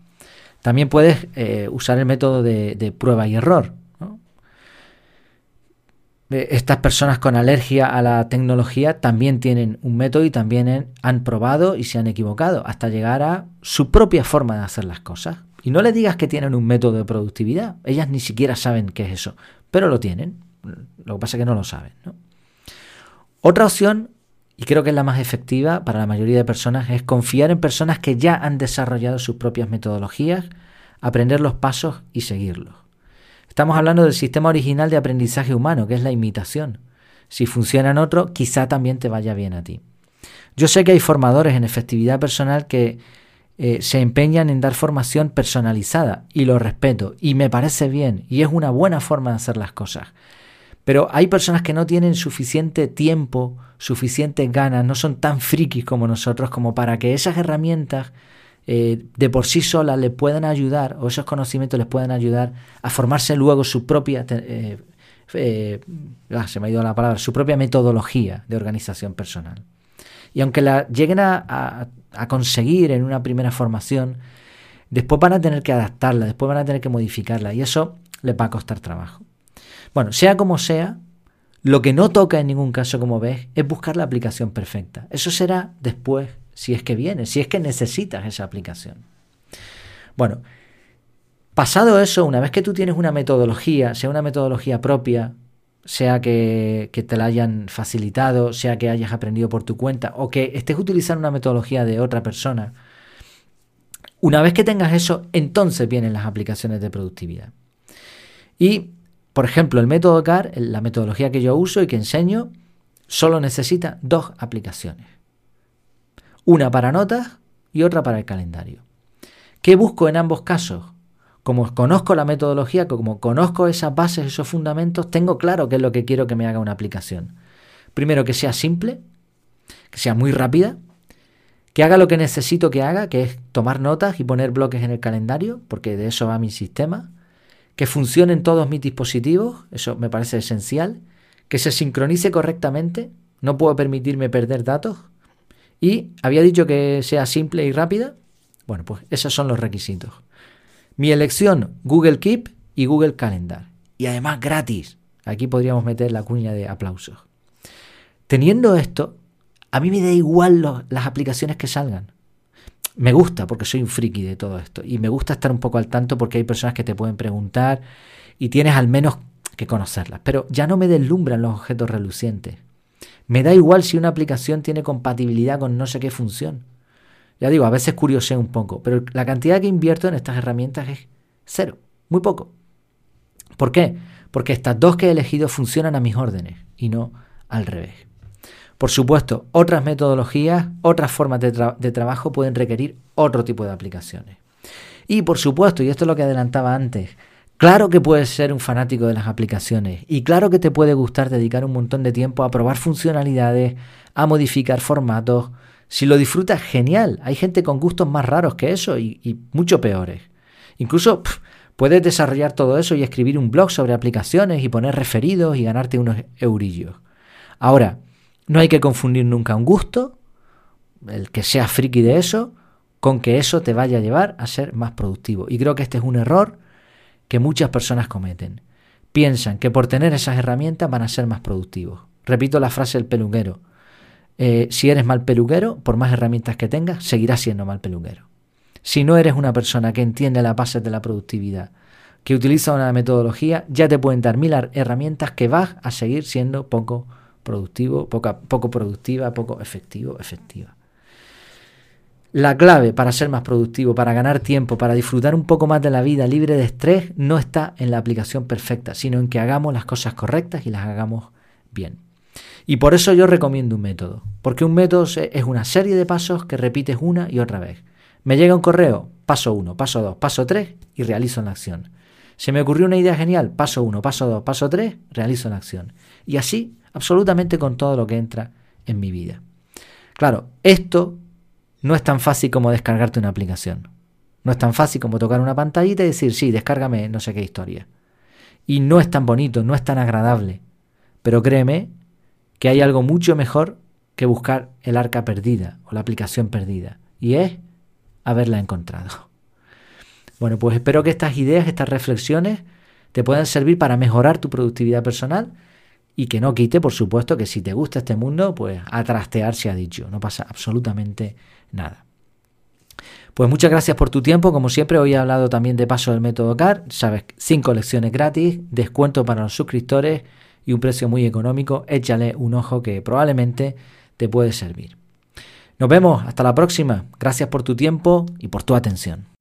También 0.61 0.91
puedes 0.91 1.26
eh, 1.37 1.69
usar 1.73 1.99
el 1.99 2.05
método 2.05 2.43
de 2.43 2.95
prueba 2.97 3.26
y 3.26 3.35
error 3.35 3.73
estas 6.35 6.79
personas 6.79 7.19
con 7.19 7.37
alergia 7.37 7.87
a 7.87 8.03
la 8.03 8.29
tecnología 8.29 9.01
también 9.01 9.41
tienen 9.41 9.79
un 9.83 9.97
método 9.97 10.25
y 10.25 10.31
también 10.31 10.89
han 11.03 11.25
probado 11.25 11.77
y 11.77 11.85
se 11.85 11.99
han 11.99 12.07
equivocado 12.07 12.67
hasta 12.67 12.89
llegar 12.89 13.23
a 13.23 13.47
su 13.62 13.91
propia 13.91 14.25
forma 14.25 14.57
de 14.57 14.65
hacer 14.65 14.85
las 14.85 15.01
cosas. 15.01 15.39
Y 15.62 15.71
no 15.71 15.83
le 15.83 15.93
digas 15.93 16.17
que 16.17 16.29
tienen 16.29 16.55
un 16.55 16.67
método 16.67 16.99
de 16.99 17.05
productividad, 17.05 17.77
ellas 17.85 18.09
ni 18.09 18.21
siquiera 18.21 18.57
saben 18.57 18.87
qué 18.87 19.05
es 19.05 19.12
eso, 19.12 19.37
pero 19.71 19.89
lo 19.89 20.01
tienen. 20.01 20.41
Lo 21.05 21.15
que 21.15 21.21
pasa 21.21 21.37
es 21.37 21.41
que 21.41 21.47
no 21.47 21.55
lo 21.55 21.65
saben. 21.65 21.93
Otra 23.41 23.65
opción, 23.65 24.11
y 24.57 24.65
creo 24.65 24.83
que 24.83 24.91
es 24.91 24.97
la 24.97 25.03
más 25.03 25.19
efectiva 25.19 25.85
para 25.85 25.99
la 25.99 26.07
mayoría 26.07 26.37
de 26.37 26.45
personas, 26.45 26.91
es 26.91 27.03
confiar 27.03 27.51
en 27.51 27.61
personas 27.61 27.99
que 27.99 28.17
ya 28.17 28.35
han 28.35 28.59
desarrollado 28.59 29.19
sus 29.19 29.37
propias 29.37 29.69
metodologías, 29.69 30.47
aprender 31.01 31.41
los 31.41 31.55
pasos 31.55 32.03
y 32.12 32.23
seguirlos. 32.23 32.75
Estamos 33.53 33.77
hablando 33.77 34.05
del 34.05 34.15
sistema 34.15 34.49
original 34.49 34.89
de 34.89 34.97
aprendizaje 34.97 35.55
humano, 35.55 35.87
que 35.87 35.93
es 35.93 36.03
la 36.03 36.11
imitación. 36.11 36.79
Si 37.29 37.45
funciona 37.45 37.91
en 37.91 37.99
otro, 37.99 38.33
quizá 38.33 38.67
también 38.67 38.99
te 38.99 39.11
vaya 39.11 39.35
bien 39.35 39.53
a 39.53 39.63
ti. 39.63 39.83
Yo 40.57 40.69
sé 40.69 40.85
que 40.85 40.93
hay 40.93 41.01
formadores 41.01 41.55
en 41.55 41.63
efectividad 41.63 42.19
personal 42.19 42.67
que 42.67 42.97
eh, 43.59 43.83
se 43.83 44.01
empeñan 44.01 44.49
en 44.49 44.63
dar 44.63 44.73
formación 44.73 45.29
personalizada 45.29 46.25
y 46.33 46.47
lo 46.47 46.59
respeto 46.59 47.15
y 47.21 47.35
me 47.35 47.51
parece 47.51 47.91
bien 47.91 48.25
y 48.31 48.41
es 48.41 48.49
una 48.51 48.71
buena 48.71 49.01
forma 49.01 49.33
de 49.33 49.37
hacer 49.37 49.59
las 49.59 49.73
cosas. 49.73 50.15
Pero 50.87 51.09
hay 51.13 51.27
personas 51.27 51.61
que 51.61 51.75
no 51.75 51.85
tienen 51.85 52.15
suficiente 52.15 52.89
tiempo, 52.89 53.59
suficientes 53.77 54.51
ganas, 54.51 54.83
no 54.83 54.95
son 54.95 55.17
tan 55.17 55.43
frikis 55.43 55.85
como 55.85 56.09
nosotros 56.09 56.49
como 56.49 56.75
para 56.75 56.99
que 56.99 57.13
esas 57.13 57.37
herramientas 57.37 58.13
eh, 58.66 59.07
de 59.16 59.31
por 59.31 59.47
sí 59.47 59.61
solas 59.61 59.99
le 59.99 60.11
puedan 60.11 60.45
ayudar, 60.45 60.97
o 61.00 61.09
esos 61.09 61.25
conocimientos 61.25 61.78
les 61.78 61.87
puedan 61.87 62.11
ayudar 62.11 62.52
a 62.81 62.90
formarse 62.90 63.37
luego 63.37 63.64
su 63.64 63.87
propia, 63.87 64.25
eh, 64.28 64.78
eh, 65.35 65.81
ah, 66.31 66.47
se 66.47 66.61
me 66.61 66.69
ha 66.69 66.71
ido 66.71 66.83
la 66.83 66.95
palabra, 66.95 67.19
su 67.19 67.33
propia 67.33 67.57
metodología 67.57 68.45
de 68.49 68.57
organización 68.57 69.14
personal. 69.14 69.62
Y 70.35 70.40
aunque 70.40 70.62
la 70.62 70.87
lleguen 70.88 71.21
a, 71.21 71.88
a 72.12 72.28
conseguir 72.28 72.90
en 72.90 73.04
una 73.04 73.23
primera 73.23 73.50
formación, 73.50 74.19
después 74.90 75.21
van 75.21 75.33
a 75.35 75.40
tener 75.40 75.62
que 75.62 75.73
adaptarla, 75.73 76.26
después 76.26 76.49
van 76.49 76.59
a 76.59 76.64
tener 76.64 76.81
que 76.81 76.88
modificarla, 76.88 77.52
y 77.52 77.62
eso 77.62 77.97
les 78.23 78.37
va 78.37 78.47
a 78.47 78.50
costar 78.50 78.81
trabajo. 78.81 79.25
Bueno, 79.95 80.12
sea 80.12 80.37
como 80.37 80.57
sea, 80.57 80.99
lo 81.62 81.83
que 81.83 81.92
no 81.92 82.09
toca 82.09 82.40
en 82.40 82.47
ningún 82.47 82.73
caso, 82.73 82.99
como 82.99 83.21
ves, 83.21 83.49
es 83.54 83.66
buscar 83.66 83.97
la 83.97 84.04
aplicación 84.04 84.50
perfecta. 84.50 85.07
Eso 85.11 85.31
será 85.31 85.75
después 85.81 86.28
si 86.55 86.75
es 86.75 86.83
que 86.83 86.95
viene, 86.95 87.27
si 87.27 87.41
es 87.41 87.49
que 87.49 87.61
necesitas 87.61 88.27
esa 88.27 88.45
aplicación. 88.45 88.97
Bueno, 90.17 90.43
pasado 91.55 92.01
eso, 92.01 92.25
una 92.25 92.41
vez 92.41 92.51
que 92.51 92.63
tú 92.63 92.73
tienes 92.73 92.97
una 92.97 93.13
metodología, 93.13 93.95
sea 93.95 94.11
una 94.11 94.23
metodología 94.23 94.81
propia, 94.81 95.35
sea 95.85 96.21
que, 96.21 96.91
te 96.93 97.17
la 97.17 97.25
hayan 97.25 97.67
facilitado, 97.69 98.53
sea 98.53 98.79
que 98.79 98.89
hayas 98.89 99.13
aprendido 99.13 99.49
por 99.49 99.63
tu 99.65 99.77
cuenta 99.77 100.13
o 100.17 100.29
que 100.29 100.53
estés 100.55 100.79
utilizando 100.79 101.21
una 101.21 101.31
metodología 101.31 101.85
de 101.85 102.01
otra 102.01 102.23
persona, 102.23 102.75
una 104.21 104.41
vez 104.41 104.53
que 104.53 104.63
tengas 104.63 104.93
eso, 104.93 105.27
entonces 105.33 105.89
vienen 105.89 106.13
las 106.13 106.27
aplicaciones 106.27 106.81
de 106.81 106.91
productividad. 106.91 107.53
Y, 108.57 108.91
por 109.33 109.45
ejemplo, 109.45 109.81
el 109.81 109.89
método 109.89 110.23
CAR, 110.23 110.53
la 110.55 110.81
metodología 110.81 111.33
que 111.33 111.43
yo 111.43 111.57
uso 111.57 111.83
y 111.83 111.89
que 111.89 111.97
enseño, 111.97 112.53
solo 113.09 113.41
necesita 113.41 113.99
dos 114.03 114.33
aplicaciones. 114.39 115.07
Una 116.45 116.71
para 116.71 116.91
notas 116.91 117.39
y 117.73 117.85
otra 117.85 118.03
para 118.03 118.19
el 118.19 118.25
calendario. 118.25 118.81
¿Qué 119.61 119.77
busco 119.77 120.09
en 120.09 120.17
ambos 120.17 120.43
casos? 120.43 120.93
Como 121.45 121.73
conozco 121.73 122.17
la 122.17 122.25
metodología, 122.25 122.89
como 122.89 123.21
conozco 123.21 123.69
esas 123.69 123.95
bases, 123.95 124.27
esos 124.27 124.49
fundamentos, 124.49 125.11
tengo 125.11 125.39
claro 125.39 125.69
qué 125.69 125.77
es 125.77 125.83
lo 125.83 125.93
que 125.93 126.05
quiero 126.05 126.27
que 126.27 126.35
me 126.35 126.47
haga 126.47 126.59
una 126.59 126.73
aplicación. 126.73 127.37
Primero, 127.95 128.25
que 128.25 128.35
sea 128.35 128.53
simple, 128.53 129.01
que 129.91 129.99
sea 129.99 130.15
muy 130.15 130.33
rápida, 130.33 130.79
que 131.75 131.85
haga 131.85 131.97
lo 131.97 132.09
que 132.09 132.17
necesito 132.17 132.71
que 132.71 132.83
haga, 132.83 133.09
que 133.09 133.23
es 133.23 133.39
tomar 133.53 133.79
notas 133.79 134.19
y 134.19 134.25
poner 134.25 134.51
bloques 134.51 134.83
en 134.83 134.91
el 134.91 135.01
calendario, 135.01 135.61
porque 135.69 135.97
de 135.97 136.09
eso 136.09 136.27
va 136.27 136.41
mi 136.41 136.51
sistema, 136.51 137.11
que 137.77 137.87
funcionen 137.87 138.43
todos 138.43 138.69
mis 138.69 138.81
dispositivos, 138.81 139.65
eso 139.71 139.97
me 139.97 140.11
parece 140.11 140.39
esencial, 140.39 141.01
que 141.49 141.59
se 141.59 141.71
sincronice 141.71 142.31
correctamente, 142.31 143.13
no 143.41 143.57
puedo 143.57 143.77
permitirme 143.77 144.29
perder 144.29 144.65
datos, 144.65 144.99
y 145.83 146.12
había 146.23 146.43
dicho 146.43 146.65
que 146.65 147.01
sea 147.03 147.27
simple 147.27 147.67
y 147.67 147.73
rápida. 147.73 148.15
Bueno, 148.69 148.85
pues 148.85 149.03
esos 149.11 149.35
son 149.35 149.49
los 149.49 149.59
requisitos. 149.59 150.12
Mi 150.97 151.11
elección, 151.11 151.75
Google 151.83 152.21
Keep 152.21 152.51
y 152.77 152.87
Google 152.87 153.17
Calendar. 153.17 153.69
Y 153.99 154.07
además 154.07 154.39
gratis. 154.39 154.97
Aquí 155.25 155.49
podríamos 155.49 155.85
meter 155.85 156.12
la 156.12 156.23
cuña 156.23 156.53
de 156.53 156.69
aplausos. 156.69 157.19
Teniendo 158.29 158.77
esto, 158.77 159.17
a 159.73 159.81
mí 159.81 159.91
me 159.91 160.01
da 160.01 160.12
igual 160.12 160.62
las 160.89 161.07
aplicaciones 161.07 161.57
que 161.57 161.67
salgan. 161.67 162.12
Me 162.95 163.12
gusta 163.12 163.49
porque 163.49 163.65
soy 163.65 163.83
un 163.83 163.89
friki 163.89 164.23
de 164.23 164.37
todo 164.37 164.61
esto 164.61 164.83
y 164.85 164.99
me 164.99 165.09
gusta 165.09 165.33
estar 165.33 165.51
un 165.51 165.59
poco 165.59 165.79
al 165.79 165.89
tanto 165.89 166.17
porque 166.17 166.39
hay 166.39 166.45
personas 166.45 166.75
que 166.75 166.85
te 166.85 166.95
pueden 166.95 167.17
preguntar 167.17 167.81
y 168.39 168.51
tienes 168.51 168.77
al 168.77 168.87
menos 168.87 169.19
que 169.57 169.67
conocerlas. 169.67 170.21
Pero 170.23 170.47
ya 170.49 170.69
no 170.69 170.77
me 170.77 170.87
deslumbran 170.87 171.43
los 171.43 171.55
objetos 171.55 171.91
relucientes. 171.91 172.55
Me 173.26 173.43
da 173.43 173.55
igual 173.55 173.83
si 173.83 173.97
una 173.97 174.09
aplicación 174.09 174.62
tiene 174.62 174.83
compatibilidad 174.83 175.59
con 175.59 175.76
no 175.79 175.87
sé 175.87 176.00
qué 176.00 176.11
función. 176.11 176.64
Ya 177.41 177.49
digo, 177.50 177.64
a 177.64 177.71
veces 177.71 177.95
curioseo 177.95 178.38
un 178.38 178.49
poco, 178.49 178.83
pero 178.83 179.05
la 179.12 179.26
cantidad 179.26 179.61
que 179.61 179.67
invierto 179.67 180.09
en 180.09 180.14
estas 180.14 180.37
herramientas 180.37 180.88
es 180.88 181.09
cero, 181.45 181.79
muy 182.09 182.21
poco. 182.21 182.52
¿Por 183.57 183.73
qué? 183.73 183.97
Porque 184.31 184.52
estas 184.52 184.79
dos 184.79 184.97
que 184.97 185.09
he 185.09 185.11
elegido 185.11 185.49
funcionan 185.49 185.97
a 185.97 186.00
mis 186.00 186.17
órdenes 186.17 186.59
y 186.76 186.88
no 186.88 187.12
al 187.49 187.67
revés. 187.67 187.95
Por 188.79 188.91
supuesto, 188.91 189.47
otras 189.52 189.85
metodologías, 189.85 190.67
otras 190.81 191.12
formas 191.12 191.38
de, 191.38 191.93
trabajo 191.93 192.33
pueden 192.33 192.55
requerir 192.55 192.97
otro 193.14 193.45
tipo 193.45 193.64
de 193.64 193.71
aplicaciones. 193.71 194.38
Y 195.07 195.23
por 195.23 195.38
supuesto, 195.38 195.83
y 195.83 195.88
esto 195.88 196.05
es 196.05 196.09
lo 196.09 196.17
que 196.17 196.25
adelantaba 196.25 196.75
antes, 196.75 197.11
claro 197.62 197.90
que 197.90 198.00
puedes 198.00 198.28
ser 198.28 198.52
un 198.52 198.59
fanático 198.59 199.07
de 199.07 199.14
las 199.14 199.28
aplicaciones 199.28 200.04
y 200.09 200.25
claro 200.25 200.50
que 200.50 200.59
te 200.59 200.73
puede 200.73 200.95
gustar 200.95 201.31
dedicar 201.31 201.64
un 201.64 201.73
montón 201.73 202.02
de 202.02 202.11
tiempo 202.11 202.42
a 202.42 202.50
probar 202.50 202.76
funcionalidades, 202.76 203.76
a 204.16 204.26
modificar 204.26 204.81
formatos, 204.81 205.52
si 205.87 206.04
lo 206.04 206.16
disfrutas, 206.16 206.61
genial. 206.61 207.21
Hay 207.23 207.37
gente 207.37 207.62
con 207.62 207.78
gustos 207.78 208.09
más 208.09 208.25
raros 208.25 208.57
que 208.57 208.73
eso 208.73 208.99
y, 208.99 209.38
mucho 209.52 209.81
peores. 209.81 210.23
Incluso 210.76 211.23
puedes 211.76 212.02
desarrollar 212.02 212.52
todo 212.52 212.78
eso 212.78 212.97
y 212.97 213.04
escribir 213.04 213.38
un 213.38 213.52
blog 213.52 213.71
sobre 213.71 213.92
aplicaciones 213.92 214.64
y 214.64 214.69
poner 214.69 214.97
referidos 214.97 215.57
y 215.57 215.62
ganarte 215.62 216.00
unos 216.00 216.16
eurillos. 216.38 216.97
Ahora, 217.61 218.00
no 218.49 218.59
hay 218.59 218.66
que 218.66 218.81
confundir 218.81 219.25
nunca 219.25 219.54
un 219.54 219.64
gusto, 219.64 220.19
el 221.07 221.31
que 221.31 221.45
sea 221.45 221.69
friki 221.69 222.02
de 222.02 222.16
eso, 222.16 222.54
con 222.99 223.21
que 223.21 223.38
eso 223.38 223.62
te 223.62 223.73
vaya 223.73 223.99
a 223.99 224.00
llevar 224.00 224.35
a 224.40 224.49
ser 224.49 224.73
más 224.73 224.90
productivo. 224.90 225.47
Y 225.49 225.59
creo 225.59 225.76
que 225.76 225.85
este 225.85 225.99
es 225.99 226.02
un 226.04 226.16
error 226.16 226.59
que 227.33 227.39
muchas 227.39 227.71
personas 227.71 228.09
cometen. 228.09 228.61
Piensan 229.12 229.57
que 229.57 229.71
por 229.71 229.87
tener 229.87 230.12
esas 230.12 230.37
herramientas 230.37 230.91
van 230.91 231.01
a 231.01 231.09
ser 231.09 231.27
más 231.27 231.41
productivos. 231.41 232.01
Repito 232.27 232.61
la 232.61 232.69
frase 232.69 232.99
del 232.99 233.07
peluquero. 233.07 233.61
Eh, 234.37 234.69
si 234.71 234.91
eres 234.91 235.07
mal 235.07 235.25
peluquero, 235.25 235.79
por 235.79 235.97
más 235.97 236.12
herramientas 236.12 236.59
que 236.59 236.69
tengas, 236.69 237.05
seguirás 237.05 237.41
siendo 237.41 237.65
mal 237.65 237.81
peluquero. 237.81 238.27
Si 238.83 239.03
no 239.03 239.17
eres 239.17 239.33
una 239.33 239.55
persona 239.55 239.95
que 239.95 240.03
entiende 240.03 240.43
las 240.43 240.55
bases 240.55 240.85
de 240.85 240.91
la 240.91 241.01
productividad, 241.01 241.71
que 242.23 242.35
utiliza 242.35 242.75
una 242.75 242.93
metodología, 242.93 243.65
ya 243.71 243.89
te 243.89 243.99
pueden 243.99 244.21
dar 244.21 244.37
mil 244.37 244.53
herramientas 244.75 245.31
que 245.31 245.49
vas 245.49 245.77
a 245.83 245.91
seguir 245.91 246.25
siendo 246.25 246.69
poco 246.69 247.07
productivo, 247.45 248.11
poco, 248.11 248.41
poco 248.47 248.69
productiva, 248.69 249.33
poco 249.33 249.59
efectivo, 249.62 250.19
efectiva. 250.21 250.77
La 252.33 252.57
clave 252.57 252.95
para 252.95 253.12
ser 253.12 253.29
más 253.29 253.43
productivo, 253.43 253.95
para 253.95 254.15
ganar 254.15 254.41
tiempo, 254.41 254.79
para 254.79 254.95
disfrutar 254.95 255.35
un 255.35 255.45
poco 255.45 255.67
más 255.67 255.83
de 255.83 255.91
la 255.91 256.01
vida 256.01 256.27
libre 256.27 256.57
de 256.57 256.65
estrés, 256.65 257.12
no 257.17 257.37
está 257.37 257.75
en 257.77 257.91
la 257.91 257.99
aplicación 257.99 258.47
perfecta, 258.47 258.95
sino 258.95 259.19
en 259.19 259.29
que 259.29 259.39
hagamos 259.39 259.75
las 259.75 259.85
cosas 259.85 260.15
correctas 260.15 260.65
y 260.67 260.71
las 260.71 260.87
hagamos 260.87 261.27
bien. 261.73 261.99
Y 262.65 262.79
por 262.79 262.95
eso 262.95 263.12
yo 263.12 263.27
recomiendo 263.27 263.77
un 263.77 263.83
método, 263.83 264.23
porque 264.41 264.65
un 264.65 264.73
método 264.73 265.05
es 265.05 265.45
una 265.45 265.67
serie 265.67 265.95
de 265.95 266.07
pasos 266.07 266.47
que 266.47 266.57
repites 266.57 266.97
una 267.01 267.31
y 267.31 267.39
otra 267.39 267.59
vez. 267.59 267.85
Me 268.25 268.39
llega 268.39 268.57
un 268.57 268.62
correo, 268.62 269.11
paso 269.27 269.53
1, 269.53 269.77
paso 269.77 270.01
2, 270.01 270.17
paso 270.17 270.47
3 270.47 270.75
y 270.95 271.03
realizo 271.03 271.43
la 271.43 271.51
acción. 271.51 271.91
Se 272.39 272.51
me 272.51 272.62
ocurrió 272.62 272.87
una 272.87 272.97
idea 272.97 273.15
genial, 273.15 273.51
paso 273.51 273.83
1, 273.83 274.01
paso 274.01 274.27
2, 274.27 274.42
paso 274.42 274.71
3, 274.71 274.97
realizo 275.11 275.51
la 275.51 275.57
acción. 275.57 275.92
Y 276.25 276.38
así 276.38 276.79
absolutamente 276.95 277.59
con 277.59 277.77
todo 277.77 277.95
lo 277.95 278.07
que 278.07 278.16
entra 278.16 278.53
en 278.87 279.01
mi 279.01 279.11
vida. 279.11 279.42
Claro, 280.14 280.49
esto 280.62 281.18
no 281.83 281.95
es 281.95 282.03
tan 282.03 282.21
fácil 282.21 282.51
como 282.51 282.71
descargarte 282.71 283.18
una 283.18 283.29
aplicación. 283.29 283.88
No 284.45 284.53
es 284.53 284.59
tan 284.59 284.75
fácil 284.75 285.01
como 285.01 285.18
tocar 285.18 285.40
una 285.40 285.55
pantallita 285.55 286.03
y 286.03 286.07
decir, 286.07 286.35
sí, 286.35 286.51
descárgame 286.51 287.09
no 287.09 287.21
sé 287.21 287.35
qué 287.35 287.42
historia. 287.42 287.87
Y 288.66 288.81
no 288.81 289.01
es 289.01 289.11
tan 289.11 289.27
bonito, 289.27 289.62
no 289.62 289.75
es 289.75 289.83
tan 289.83 289.99
agradable. 289.99 290.61
Pero 291.23 291.42
créeme 291.42 291.90
que 292.59 292.68
hay 292.68 292.81
algo 292.81 293.03
mucho 293.03 293.37
mejor 293.37 293.79
que 294.16 294.27
buscar 294.27 294.71
el 294.83 294.97
arca 294.97 295.25
perdida 295.25 295.79
o 295.85 295.92
la 295.92 296.01
aplicación 296.01 296.49
perdida, 296.49 296.99
y 297.18 297.35
es 297.35 297.59
haberla 298.25 298.59
encontrado. 298.59 299.29
Bueno, 300.38 300.59
pues 300.59 300.77
espero 300.77 301.03
que 301.03 301.11
estas 301.11 301.37
ideas, 301.37 301.66
estas 301.66 301.88
reflexiones 301.88 302.61
te 303.12 303.25
puedan 303.25 303.47
servir 303.47 303.79
para 303.79 303.97
mejorar 303.97 304.38
tu 304.38 304.51
productividad 304.51 305.03
personal 305.03 305.53
y 306.14 306.27
que 306.27 306.40
no 306.40 306.55
quite, 306.55 306.81
por 306.81 306.92
supuesto, 306.92 307.37
que 307.37 307.47
si 307.47 307.62
te 307.62 307.73
gusta 307.73 308.01
este 308.01 308.16
mundo, 308.16 308.55
pues 308.55 308.81
a 308.90 309.05
trastear 309.05 309.55
se 309.55 309.71
ha 309.71 309.75
dicho, 309.75 310.09
no 310.11 310.21
pasa 310.21 310.45
absolutamente 310.49 311.37
nada. 311.73 312.05
Pues 313.35 313.49
muchas 313.49 313.71
gracias 313.71 313.97
por 313.97 314.11
tu 314.11 314.23
tiempo, 314.23 314.53
como 314.53 314.69
siempre 314.69 314.99
hoy 314.99 315.15
he 315.15 315.17
hablado 315.17 315.49
también 315.49 315.77
de 315.77 315.87
paso 315.87 316.13
del 316.13 316.21
método 316.21 316.57
CAR, 316.57 316.85
sabes, 316.91 317.25
cinco 317.37 317.73
lecciones 317.73 318.13
gratis, 318.13 318.61
descuento 318.71 319.25
para 319.25 319.43
los 319.43 319.55
suscriptores, 319.55 320.23
y 320.65 320.73
un 320.73 320.81
precio 320.81 321.09
muy 321.09 321.27
económico, 321.27 321.85
échale 321.89 322.35
un 322.37 322.55
ojo 322.55 322.83
que 322.83 323.03
probablemente 323.03 323.77
te 324.17 324.29
puede 324.29 324.53
servir. 324.53 324.97
Nos 325.79 325.89
vemos, 325.89 326.23
hasta 326.27 326.43
la 326.43 326.55
próxima. 326.55 327.07
Gracias 327.19 327.49
por 327.49 327.63
tu 327.63 327.75
tiempo 327.75 328.27
y 328.39 328.49
por 328.49 328.63
tu 328.63 328.75
atención. 328.75 329.32